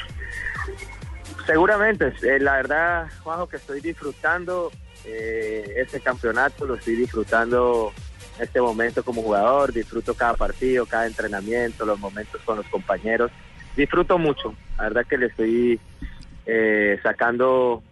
Seguramente, 1.47 2.13
eh, 2.23 2.39
la 2.39 2.53
verdad, 2.57 3.07
Juanjo, 3.23 3.49
que 3.49 3.57
estoy 3.57 3.81
disfrutando 3.81 4.71
eh, 5.05 5.75
este 5.77 6.01
campeonato, 6.01 6.67
lo 6.67 6.75
estoy 6.75 6.97
disfrutando 6.97 7.93
este 8.39 8.61
momento 8.61 9.03
como 9.03 9.23
jugador, 9.23 9.73
disfruto 9.73 10.15
cada 10.15 10.35
partido, 10.35 10.87
cada 10.87 11.07
entrenamiento, 11.07 11.85
los 11.85 11.99
momentos 11.99 12.41
con 12.43 12.57
los 12.57 12.67
compañeros, 12.67 13.31
disfruto 13.77 14.19
mucho, 14.19 14.55
la 14.79 14.85
verdad 14.85 15.07
que 15.07 15.19
le 15.19 15.27
estoy 15.27 15.81
eh, 16.47 16.99
sacando 17.03 17.83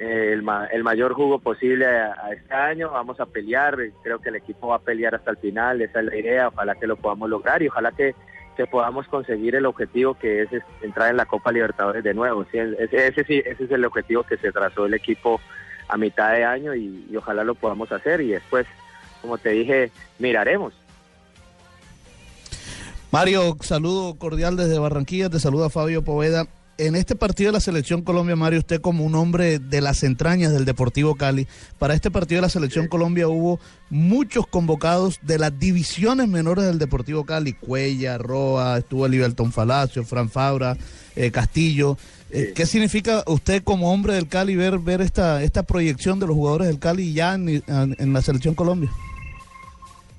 eh, 0.00 0.32
el, 0.32 0.44
el 0.72 0.84
mayor 0.84 1.14
jugo 1.14 1.38
posible 1.38 1.86
a, 1.86 2.32
este 2.32 2.54
año, 2.54 2.90
vamos 2.90 3.20
a 3.20 3.26
pelear, 3.26 3.76
creo 4.02 4.20
que 4.20 4.30
el 4.30 4.36
equipo 4.36 4.68
va 4.68 4.76
a 4.76 4.80
pelear 4.80 5.14
hasta 5.14 5.30
el 5.30 5.36
final, 5.38 5.80
esa 5.80 6.00
es 6.00 6.06
la 6.06 6.16
idea, 6.16 6.48
ojalá 6.48 6.74
que 6.74 6.86
lo 6.86 6.96
podamos 6.96 7.30
lograr 7.30 7.62
y 7.62 7.68
ojalá 7.68 7.92
que 7.92 8.14
que 8.58 8.66
podamos 8.66 9.06
conseguir 9.06 9.54
el 9.54 9.66
objetivo 9.66 10.14
que 10.14 10.42
es, 10.42 10.48
entrar 10.82 11.10
en 11.10 11.16
la 11.16 11.26
Copa 11.26 11.52
Libertadores 11.52 12.02
de 12.02 12.12
nuevo. 12.12 12.44
Sí, 12.50 12.58
ese, 12.58 13.06
ese 13.06 13.20
ese 13.20 13.64
es 13.64 13.70
el 13.70 13.84
objetivo 13.84 14.24
que 14.24 14.36
se 14.36 14.50
trazó 14.50 14.86
el 14.86 14.94
equipo 14.94 15.40
a 15.88 15.96
mitad 15.96 16.32
de 16.32 16.44
año 16.44 16.74
y, 16.74 17.06
y 17.10 17.16
ojalá 17.16 17.44
lo 17.44 17.54
podamos 17.54 17.90
hacer 17.90 18.20
y 18.20 18.28
después, 18.28 18.66
como 19.22 19.38
te 19.38 19.50
dije, 19.50 19.90
miraremos. 20.18 20.74
Mario, 23.10 23.56
saludo 23.60 24.16
cordial 24.16 24.56
desde 24.56 24.78
Barranquilla, 24.78 25.30
te 25.30 25.40
saluda 25.40 25.70
Fabio 25.70 26.04
Poveda. 26.04 26.46
En 26.76 26.94
este 26.94 27.16
partido 27.16 27.48
de 27.48 27.54
la 27.54 27.60
Selección 27.60 28.02
Colombia, 28.02 28.36
Mario, 28.36 28.60
usted 28.60 28.80
como 28.80 29.04
un 29.04 29.16
hombre 29.16 29.58
de 29.58 29.80
las 29.80 30.04
entrañas 30.04 30.52
del 30.52 30.64
Deportivo 30.64 31.16
Cali, 31.16 31.48
para 31.78 31.94
este 31.94 32.10
partido 32.10 32.36
de 32.36 32.42
la 32.42 32.50
Selección 32.50 32.86
Colombia 32.86 33.26
hubo 33.26 33.58
muchos 33.90 34.46
convocados 34.46 35.18
de 35.22 35.38
las 35.38 35.58
divisiones 35.58 36.28
menores 36.28 36.66
del 36.66 36.78
Deportivo 36.78 37.24
Cali, 37.24 37.54
Cuella, 37.54 38.18
Roa, 38.18 38.78
estuvo 38.78 39.06
el 39.06 39.12
Liberton 39.12 39.50
Falacio, 39.50 40.04
Fran 40.04 40.28
Fabra, 40.28 40.76
eh, 41.16 41.32
Castillo. 41.32 41.96
Eh, 42.30 42.52
¿Qué 42.54 42.66
significa 42.66 43.24
usted 43.26 43.62
como 43.62 43.92
hombre 43.92 44.14
del 44.14 44.28
Cali 44.28 44.54
ver, 44.54 44.78
ver 44.78 45.00
esta, 45.00 45.42
esta 45.42 45.62
proyección 45.62 46.20
de 46.20 46.26
los 46.26 46.36
jugadores 46.36 46.68
del 46.68 46.78
Cali 46.78 47.12
ya 47.14 47.34
en, 47.34 47.62
la 48.12 48.22
Selección 48.22 48.54
Colombia? 48.54 48.90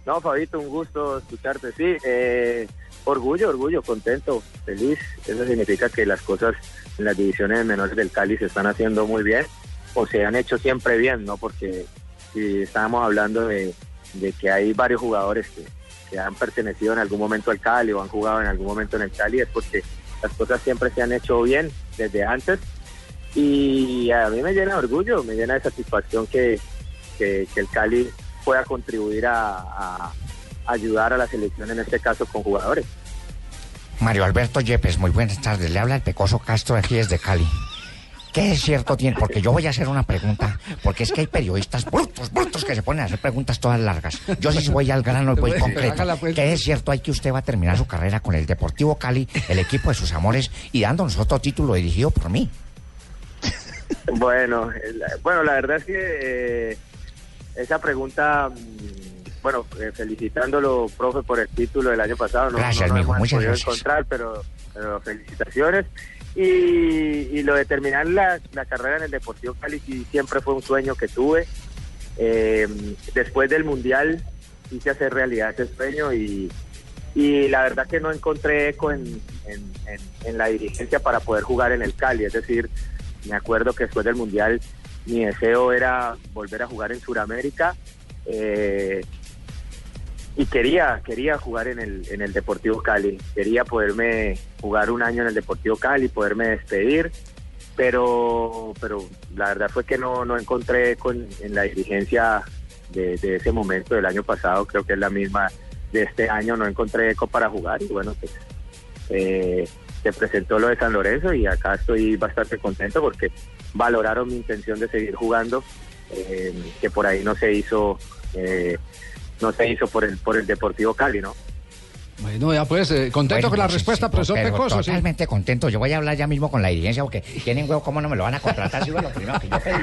No, 0.06 0.20
Fabito, 0.20 0.60
un 0.60 0.70
gusto 0.70 1.20
escucharte. 1.20 1.72
Sí, 1.74 1.98
eh, 2.04 2.68
Orgullo, 3.06 3.50
orgullo, 3.50 3.82
contento, 3.82 4.44
feliz. 4.66 5.00
Eso 5.26 5.46
significa 5.46 5.90
que 5.90 6.06
las 6.06 6.22
cosas 6.22 6.56
en 6.98 7.06
las 7.06 7.18
divisiones 7.18 7.66
menores 7.66 7.96
del 7.96 8.12
Cali 8.12 8.38
se 8.38 8.46
están 8.46 8.68
haciendo 8.68 9.08
muy 9.08 9.24
bien 9.24 9.46
o 9.94 10.06
se 10.06 10.26
han 10.26 10.36
hecho 10.36 10.58
siempre 10.58 10.98
bien, 10.98 11.26
¿no? 11.26 11.38
Porque 11.38 11.86
si 12.34 12.62
estábamos 12.62 13.04
hablando 13.04 13.48
de, 13.48 13.74
de 14.14 14.32
que 14.34 14.52
hay 14.52 14.74
varios 14.74 15.02
jugadores 15.02 15.48
que, 15.50 15.66
que 16.10 16.20
han 16.20 16.36
pertenecido 16.36 16.94
en 16.94 17.00
algún 17.00 17.20
momento 17.20 17.52
al 17.52 17.60
Cali 17.60 17.94
o 17.94 18.02
han 18.02 18.10
jugado 18.10 18.42
en 18.42 18.48
algún 18.48 18.68
momento 18.68 18.98
en 18.98 19.04
el 19.04 19.12
Cali, 19.12 19.40
es 19.40 19.48
porque 19.48 19.82
las 20.22 20.32
cosas 20.34 20.62
siempre 20.62 20.90
se 20.92 21.02
han 21.02 21.12
hecho 21.12 21.42
bien 21.42 21.72
desde 21.98 22.24
antes. 22.24 22.60
Y 23.36 24.12
a 24.12 24.30
mí 24.30 24.42
me 24.42 24.54
llena 24.54 24.74
de 24.74 24.80
orgullo, 24.80 25.24
me 25.24 25.36
llena 25.36 25.54
de 25.56 25.62
satisfacción 25.62 26.26
que, 26.28 26.60
que, 27.18 27.48
el 27.56 27.70
Cali 27.70 28.10
pueda 28.44 28.64
contribuir 28.64 29.26
a, 29.28 30.12
ayudar 30.66 31.14
a 31.14 31.18
la 31.18 31.28
selección, 31.28 31.70
en 31.70 31.80
este 31.80 32.00
caso 32.00 32.26
con 32.26 32.44
jugadores. 32.44 32.86
Mario 34.00 34.24
Alberto 34.24 34.62
Yepes, 34.62 34.98
muy 34.98 35.12
buenas 35.12 35.42
tardes. 35.42 35.70
Le 35.72 35.80
habla 35.80 35.96
el 35.96 36.02
Pecoso 36.02 36.40
Castro 36.40 36.76
de 36.76 36.80
aquí 36.80 36.96
desde 36.96 37.20
Cali. 37.20 37.48
¿Qué 38.34 38.52
es 38.52 38.62
cierto 38.62 38.96
tiene? 38.96 39.18
Porque 39.20 39.42
yo 39.42 39.52
voy 39.52 39.66
a 39.66 39.72
hacer 39.72 39.88
una 39.88 40.04
pregunta, 40.04 40.60
porque 40.84 41.04
es 41.04 41.12
que 41.12 41.22
hay 41.22 41.28
periodistas 41.28 41.86
brutos, 41.86 42.32
brutos 42.32 42.64
que 42.64 42.76
se 42.76 42.84
ponen 42.84 43.02
a 43.02 43.06
hacer 43.06 43.20
preguntas 43.20 43.60
todas 43.60 43.80
largas. 43.80 44.22
Yo 44.40 44.52
sí 44.52 44.70
voy 44.70 44.92
al 44.92 45.02
grano 45.02 45.34
y 45.34 45.40
voy 45.40 45.54
pues. 45.60 46.36
¿Qué 46.36 46.54
es 46.54 46.62
cierto? 46.62 46.92
Hay 46.92 47.00
que 47.00 47.12
usted 47.12 47.34
va 47.34 47.40
a 47.40 47.44
terminar 47.44 47.78
su 47.78 47.88
carrera 47.88 48.20
con 48.20 48.36
el 48.36 48.46
Deportivo 48.46 48.96
Cali, 48.98 49.28
el 49.48 49.60
equipo 49.60 49.90
de 49.90 49.96
sus 49.96 50.14
amores, 50.14 50.52
y 50.72 50.82
dándonos 50.82 51.18
otro 51.18 51.40
título 51.40 51.74
dirigido 51.74 52.12
por 52.12 52.30
mí. 52.30 52.50
Bueno, 54.14 54.70
bueno, 55.24 55.44
la 55.44 55.54
verdad 55.54 55.78
es 55.78 55.84
que 55.84 56.72
eh, 56.72 56.78
esa 57.56 57.80
pregunta, 57.80 58.50
mm, 58.50 59.42
bueno, 59.42 59.66
eh, 59.80 59.92
felicitándolo, 59.94 60.88
profe, 60.98 61.24
por 61.24 61.40
el 61.40 61.50
título 61.50 61.90
del 61.92 62.02
año 62.02 62.16
pasado. 62.16 62.52
No, 62.52 62.58
Gracias, 62.58 62.90
no, 62.90 62.96
nos 62.96 63.04
mijo, 63.04 63.12
hemos 63.16 63.20
muchas 63.20 63.42
gracias. 63.42 63.68
encontrar, 63.68 64.06
pero, 64.06 64.44
pero 64.74 65.00
felicitaciones. 65.02 65.86
Y, 66.36 66.42
y 66.44 67.44
lo 67.44 67.56
de 67.56 67.66
terminar 67.66 68.08
la, 68.08 68.40
carrera 68.70 68.98
en 68.98 69.04
el 69.04 69.12
Deportivo 69.12 69.56
Cali 69.56 69.80
sí, 69.80 70.06
siempre 70.12 70.42
fue 70.42 70.54
un 70.54 70.62
sueño 70.62 70.96
que 70.96 71.08
tuve. 71.08 71.48
Eh, 72.18 72.68
después 73.14 73.50
del 73.50 73.64
Mundial 73.64 74.24
quise 74.70 74.90
hacer 74.92 75.14
realidad 75.14 75.52
ese 75.58 75.74
sueño 75.74 76.14
y, 76.14 76.52
y 77.16 77.48
la 77.48 77.64
verdad 77.64 77.88
que 77.88 78.00
no 78.00 78.12
encontré 78.12 78.70
eco 78.70 78.92
en, 78.92 79.22
en- 79.48 79.72
en- 79.88 80.00
en 80.26 80.38
la 80.38 80.48
dirigencia 80.48 81.00
para 81.00 81.20
poder 81.20 81.44
jugar 81.44 81.72
en 81.72 81.82
el 81.82 81.96
Cali. 81.96 82.26
Es 82.26 82.34
decir, 82.34 82.70
me 83.28 83.36
acuerdo 83.36 83.74
que 83.74 83.86
después 83.86 84.06
del 84.06 84.16
Mundial 84.16 84.62
mi 85.06 85.26
deseo 85.26 85.72
era 85.74 86.16
volver 86.34 86.62
a 86.62 86.68
jugar 86.68 86.92
en 86.92 87.00
Sudamérica 87.00 87.76
eh, 88.26 89.02
y 90.36 90.46
quería 90.46 91.02
quería 91.04 91.38
jugar 91.38 91.68
en 91.68 91.80
el, 91.80 92.08
en 92.10 92.22
el 92.22 92.34
Deportivo 92.34 92.82
Cali. 92.82 93.18
Quería 93.36 93.66
poderme 93.66 94.38
jugar 94.62 94.92
un 94.92 95.02
año 95.02 95.24
en 95.24 95.30
el 95.30 95.34
Deportivo 95.34 95.76
Cali, 95.76 96.08
poderme 96.08 96.50
despedir, 96.50 97.12
pero 97.76 98.74
pero 98.80 99.04
la 99.36 99.50
verdad 99.50 99.70
fue 99.70 99.84
que 99.84 99.98
no, 99.98 100.26
no 100.26 100.38
encontré 100.38 100.96
con, 100.96 101.28
en 101.42 101.56
la 101.56 101.64
dirigencia 101.64 102.44
de, 102.92 103.18
de 103.18 103.36
ese 103.36 103.52
momento 103.52 103.96
del 103.96 104.06
año 104.06 104.24
pasado, 104.24 104.66
creo 104.66 104.84
que 104.84 104.94
es 104.94 105.00
la 105.00 105.10
misma 105.10 105.50
de 105.92 106.04
este 106.04 106.30
año, 106.30 106.56
no 106.56 106.68
encontré 106.68 107.12
eco 107.12 107.28
para 107.28 107.50
jugar 107.50 107.82
y 107.82 107.88
bueno, 107.88 108.16
pues 108.20 108.32
eh, 109.10 109.68
se 110.04 110.14
presentó 110.14 110.60
lo 110.60 110.68
de 110.68 110.78
San 110.78 110.94
Lorenzo 110.94 111.34
y 111.34 111.46
acá 111.48 111.76
estoy 111.76 112.16
bastante 112.16 112.58
contento 112.58 113.02
porque 113.02 113.32
valoraron 113.74 114.28
mi 114.28 114.38
intención 114.38 114.80
de 114.80 114.88
seguir 114.88 115.16
jugando, 115.16 115.64
eh, 116.12 116.54
que 116.80 116.90
por 116.90 117.06
ahí 117.06 117.24
no 117.24 117.36
se 117.36 117.52
hizo, 117.54 117.98
eh, 118.34 118.78
no 119.42 119.52
se 119.52 119.70
hizo 119.70 119.88
por 119.88 120.04
el 120.04 120.18
por 120.18 120.38
el 120.38 120.46
Deportivo 120.46 120.94
Cali, 120.94 121.22
¿no? 121.22 121.36
Bueno, 122.22 122.54
ya 122.54 122.66
pues, 122.66 122.92
eh, 122.92 123.10
contento 123.12 123.36
Bueno, 123.36 123.50
con 123.50 123.60
la 123.60 123.68
sí, 123.68 123.74
respuesta, 123.76 124.08
sí, 124.08 124.12
profesor 124.12 124.36
pero 124.42 124.52
Pecoso. 124.52 124.84
sí. 124.84 124.90
Totalmente 124.92 125.26
contento. 125.28 125.70
Yo 125.70 125.80
voy 125.80 125.94
a 125.94 125.98
hablar 125.98 126.18
ya 126.18 126.28
mismo 126.28 126.52
con 126.52 126.62
la 126.62 126.68
dirigencia 126.70 127.02
porque 127.04 127.22
tienen 127.22 127.70
huevo, 127.70 127.82
¿cómo 127.82 128.02
no 128.02 128.10
me 128.10 128.16
lo 128.16 128.24
van 128.24 128.36
a 128.36 128.40
contratar? 128.40 128.84
Si 128.84 128.92
fue 128.92 129.02
lo 129.02 129.10
primero 129.10 129.40
que 129.40 129.50
yo 129.50 129.60
pedí. 129.60 129.74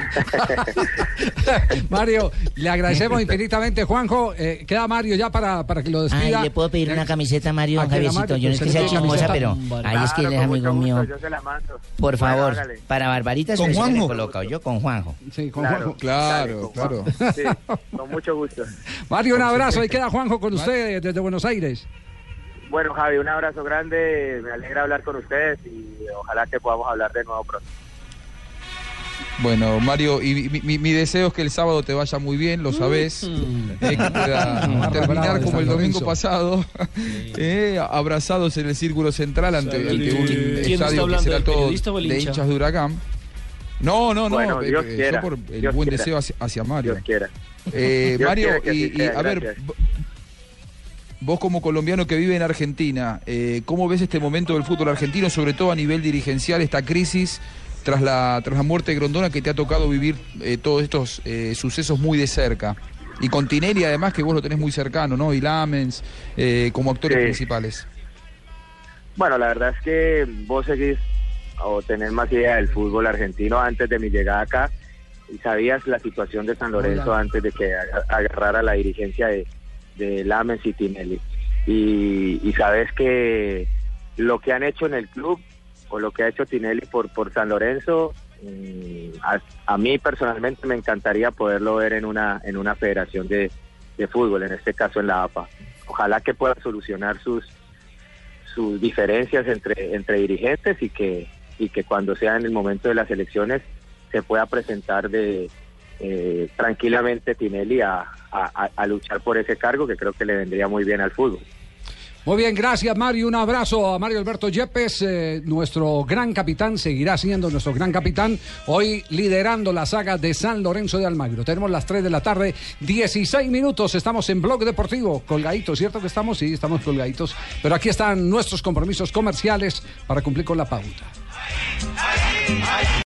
Mario, 1.89 2.31
le 2.55 2.69
agradecemos 2.69 3.21
infinitamente. 3.21 3.83
Juanjo, 3.83 4.33
eh, 4.37 4.63
queda 4.67 4.87
Mario 4.87 5.15
ya 5.15 5.29
para, 5.31 5.65
para 5.65 5.81
que 5.83 5.89
lo 5.89 6.01
Ay, 6.01 6.09
despida. 6.09 6.41
¿le 6.43 6.51
puedo 6.51 6.69
pedir 6.69 6.91
una 6.91 7.05
camiseta, 7.05 7.51
Mario, 7.53 7.81
que 7.81 7.87
la 7.87 7.91
Javiercito? 7.93 8.19
Mario, 8.21 8.37
Yo 8.37 8.49
no 8.49 8.53
es 8.53 8.59
que 8.59 8.65
pues, 8.65 8.73
sea 8.73 8.81
se 8.81 8.87
le 8.95 8.99
chismosa, 8.99 9.27
pero 9.31 9.57
ahí 9.83 10.03
es 10.03 10.13
que 10.13 10.21
él 10.21 10.33
es 10.33 10.39
amigo 10.41 10.73
mío. 10.73 11.03
yo 11.03 11.17
se 11.19 11.29
la 11.29 11.41
mando. 11.41 11.79
Por 11.99 12.17
favor, 12.17 12.55
para 12.87 13.07
Barbarita 13.07 13.53
se 13.55 13.61
Con 13.63 13.71
le 13.71 13.75
Juanjo. 13.77 14.07
coloca 14.07 14.43
yo 14.43 14.61
con 14.61 14.79
Juanjo. 14.79 15.15
Sí, 15.33 15.49
con 15.49 15.63
Claro, 15.63 15.77
Juanjo. 15.77 15.97
Claro, 15.97 16.71
claro. 16.73 17.05
Sí, 17.35 17.43
con 17.95 18.09
mucho 18.11 18.35
gusto. 18.35 18.63
Mario, 19.09 19.35
un 19.35 19.41
abrazo. 19.41 19.81
Ahí 19.81 19.89
queda 19.89 20.09
Juanjo 20.09 20.39
con 20.39 20.53
usted 20.53 21.01
desde 21.01 21.19
Buenos 21.19 21.43
Aires. 21.45 21.85
Bueno, 22.69 22.93
Javi, 22.93 23.17
un 23.17 23.27
abrazo 23.29 23.63
grande. 23.63 24.41
Me 24.43 24.51
alegra 24.51 24.83
hablar 24.83 25.03
con 25.03 25.15
ustedes 25.15 25.59
y 25.65 25.85
ojalá 26.19 26.45
que 26.47 26.59
podamos 26.59 26.87
hablar 26.89 27.11
de 27.13 27.23
nuevo 27.23 27.43
pronto. 27.43 27.67
Bueno, 29.39 29.79
Mario, 29.79 30.19
y 30.21 30.49
mi, 30.49 30.59
mi- 30.61 30.77
mi 30.79 30.91
deseo 30.91 31.27
es 31.27 31.33
que 31.33 31.43
el 31.43 31.51
sábado 31.51 31.83
te 31.83 31.93
vaya 31.93 32.17
muy 32.17 32.37
bien, 32.37 32.63
lo 32.63 32.73
sabés. 32.73 33.23
eh, 33.23 33.79
que 33.79 33.95
pueda 33.95 34.89
terminar 34.91 35.41
como 35.41 35.59
el 35.59 35.67
domingo 35.67 36.01
pasado, 36.01 36.65
eh, 37.37 37.79
abrazados 37.89 38.57
en 38.57 38.67
el 38.67 38.75
círculo 38.75 39.11
central 39.11 39.53
ante, 39.55 39.77
Sí. 39.83 39.89
ante 39.89 40.11
un 40.13 40.25
¿Quién 40.25 40.57
está 40.57 40.85
estadio 40.87 41.07
que 41.07 41.19
será 41.19 41.43
todo 41.43 41.67
de 41.69 41.73
hincha? 41.73 42.17
hinchas 42.29 42.47
de 42.47 42.53
Huracán. 42.55 42.99
No, 43.79 44.13
no, 44.15 44.27
no, 44.27 44.35
Bueno, 44.37 44.61
eh, 44.63 44.69
Dios 44.69 44.85
eh, 44.87 44.95
quiera, 44.95 45.11
yo 45.11 45.21
por 45.21 45.33
el 45.33 45.61
Dios 45.61 45.75
buen 45.75 45.87
quiera. 45.89 46.03
deseo 46.03 46.17
hacia, 46.17 46.35
hacia 46.39 46.63
Mario. 46.63 46.93
Dios 46.93 47.05
quiera. 47.05 47.29
Eh, 47.73 48.15
Dios 48.17 48.27
Mario, 48.27 48.49
quiera 48.63 48.75
y, 48.75 49.01
a 49.15 49.21
ver, 49.21 49.55
vos 51.21 51.39
como 51.39 51.61
colombiano 51.61 52.05
que 52.07 52.15
vive 52.15 52.35
en 52.35 52.41
Argentina, 52.41 53.21
eh, 53.25 53.61
¿cómo 53.65 53.87
ves 53.87 54.01
este 54.01 54.19
momento 54.19 54.53
del 54.53 54.63
fútbol 54.63 54.89
argentino, 54.89 55.29
sobre 55.29 55.53
todo 55.53 55.71
a 55.71 55.75
nivel 55.75 56.01
dirigencial, 56.01 56.61
esta 56.61 56.83
crisis 56.83 57.41
tras 57.83 58.01
la, 58.01 58.39
tras 58.43 58.57
la 58.57 58.63
muerte 58.63 58.91
de 58.91 58.97
Grondona 58.99 59.29
que 59.29 59.41
te 59.41 59.49
ha 59.49 59.53
tocado 59.53 59.89
vivir 59.89 60.15
eh, 60.41 60.57
todos 60.57 60.83
estos 60.83 61.21
eh, 61.25 61.53
sucesos 61.55 61.99
muy 61.99 62.17
de 62.17 62.27
cerca? 62.27 62.75
Y 63.19 63.29
con 63.29 63.47
Tinelli 63.47 63.83
además 63.83 64.13
que 64.13 64.21
vos 64.21 64.35
lo 64.35 64.41
tenés 64.43 64.59
muy 64.59 64.71
cercano, 64.71 65.17
¿no? 65.17 65.33
Y 65.33 65.41
Lamens 65.41 66.03
eh, 66.35 66.69
como 66.71 66.91
actores 66.91 67.17
Sí. 67.17 67.23
principales. 67.23 67.87
Bueno, 69.15 69.39
la 69.39 69.47
verdad 69.47 69.69
es 69.75 69.81
que 69.83 70.27
vos 70.45 70.67
seguís 70.67 70.99
o 71.63 71.81
tenés 71.81 72.11
más 72.11 72.31
idea 72.31 72.57
del 72.57 72.67
fútbol 72.67 73.07
argentino 73.07 73.59
antes 73.59 73.89
de 73.89 73.97
mi 73.97 74.11
llegada 74.11 74.41
acá 74.41 74.71
y 75.33 75.39
sabías 75.39 75.87
la 75.87 75.97
situación 75.97 76.45
de 76.45 76.55
San 76.55 76.71
Lorenzo 76.71 77.09
Hola. 77.11 77.21
antes 77.21 77.41
de 77.41 77.51
que 77.51 77.73
aga- 77.73 78.05
agarrara 78.07 78.61
la 78.61 78.73
dirigencia 78.73 79.25
de, 79.27 79.47
de 79.97 80.23
Lamens 80.23 80.65
y 80.65 80.73
Tinelli. 80.73 81.19
Y, 81.65 82.39
y 82.43 82.53
sabes 82.53 82.91
que 82.93 83.67
lo 84.15 84.39
que 84.39 84.53
han 84.53 84.63
hecho 84.63 84.85
en 84.85 84.93
el 84.93 85.07
club 85.09 85.39
o 85.89 85.99
lo 85.99 86.11
que 86.11 86.23
ha 86.23 86.27
hecho 86.27 86.45
Tinelli 86.45 86.85
por, 86.85 87.09
por 87.13 87.33
San 87.33 87.49
Lorenzo, 87.49 88.13
mm, 88.41 89.19
a, 89.21 89.41
a 89.65 89.77
mí 89.77 89.97
personalmente 89.97 90.65
me 90.67 90.75
encantaría 90.75 91.31
poderlo 91.31 91.75
ver 91.75 91.93
en 91.93 92.05
una, 92.05 92.41
en 92.43 92.57
una 92.57 92.75
federación 92.75 93.27
de, 93.27 93.51
de 93.97 94.07
fútbol, 94.07 94.43
en 94.43 94.53
este 94.53 94.73
caso 94.73 94.99
en 94.99 95.07
la 95.07 95.23
APA. 95.23 95.47
Ojalá 95.87 96.21
que 96.21 96.33
pueda 96.33 96.55
solucionar 96.61 97.19
sus 97.19 97.45
sus 98.53 98.81
diferencias 98.81 99.47
entre 99.47 99.93
entre 99.93 100.17
dirigentes 100.17 100.81
y 100.81 100.89
que 100.89 101.27
y 101.59 101.69
que 101.69 101.83
cuando 101.83 102.15
sea 102.15 102.37
en 102.37 102.45
el 102.45 102.51
momento 102.51 102.87
de 102.87 102.95
las 102.95 103.09
elecciones 103.11 103.61
se 104.11 104.23
pueda 104.23 104.47
presentar 104.47 105.09
de 105.09 105.49
eh, 105.99 106.49
tranquilamente 106.55 107.35
Tinelli 107.35 107.81
a, 107.81 108.05
a- 108.31 108.87
luchar 108.87 109.21
por 109.21 109.37
ese 109.37 109.55
cargo 109.57 109.85
que 109.87 109.95
creo 109.95 110.13
que 110.13 110.25
le 110.25 110.35
vendría 110.37 110.67
muy 110.67 110.83
bien 110.83 111.01
al 111.01 111.11
fútbol. 111.11 111.39
Muy 112.25 112.35
bien, 112.35 112.53
gracias 112.55 112.97
Mario. 112.97 113.29
Un 113.29 113.35
abrazo 113.35 113.93
a 113.93 113.99
Mario 113.99 114.19
Alberto 114.19 114.49
Yepes, 114.49 115.01
eh, 115.01 115.41
nuestro 115.45 116.03
gran 116.03 116.33
capitán, 116.33 116.77
seguirá 116.77 117.17
siendo 117.17 117.49
nuestro 117.49 117.73
gran 117.73 117.89
capitán, 117.93 118.37
hoy 118.65 119.01
liderando 119.11 119.71
la 119.71 119.85
saga 119.85 120.17
de 120.17 120.33
San 120.33 120.61
Lorenzo 120.61 120.97
de 120.97 121.05
Almagro. 121.05 121.45
Tenemos 121.45 121.71
las 121.71 121.85
3 121.85 122.03
de 122.03 122.09
la 122.09 122.19
tarde, 122.21 122.53
16 122.81 123.49
minutos, 123.49 123.95
estamos 123.95 124.29
en 124.29 124.41
Blog 124.41 124.65
Deportivo, 124.65 125.21
colgaditos, 125.25 125.79
¿cierto 125.79 126.01
que 126.01 126.07
estamos? 126.07 126.37
Sí, 126.39 126.51
estamos 126.53 126.81
colgaditos, 126.81 127.33
pero 127.63 127.75
aquí 127.75 127.87
están 127.87 128.29
nuestros 128.29 128.61
compromisos 128.61 129.09
comerciales 129.13 129.81
para 130.05 130.21
cumplir 130.21 130.43
con 130.45 130.57
la 130.57 130.65
pauta. 130.65 131.05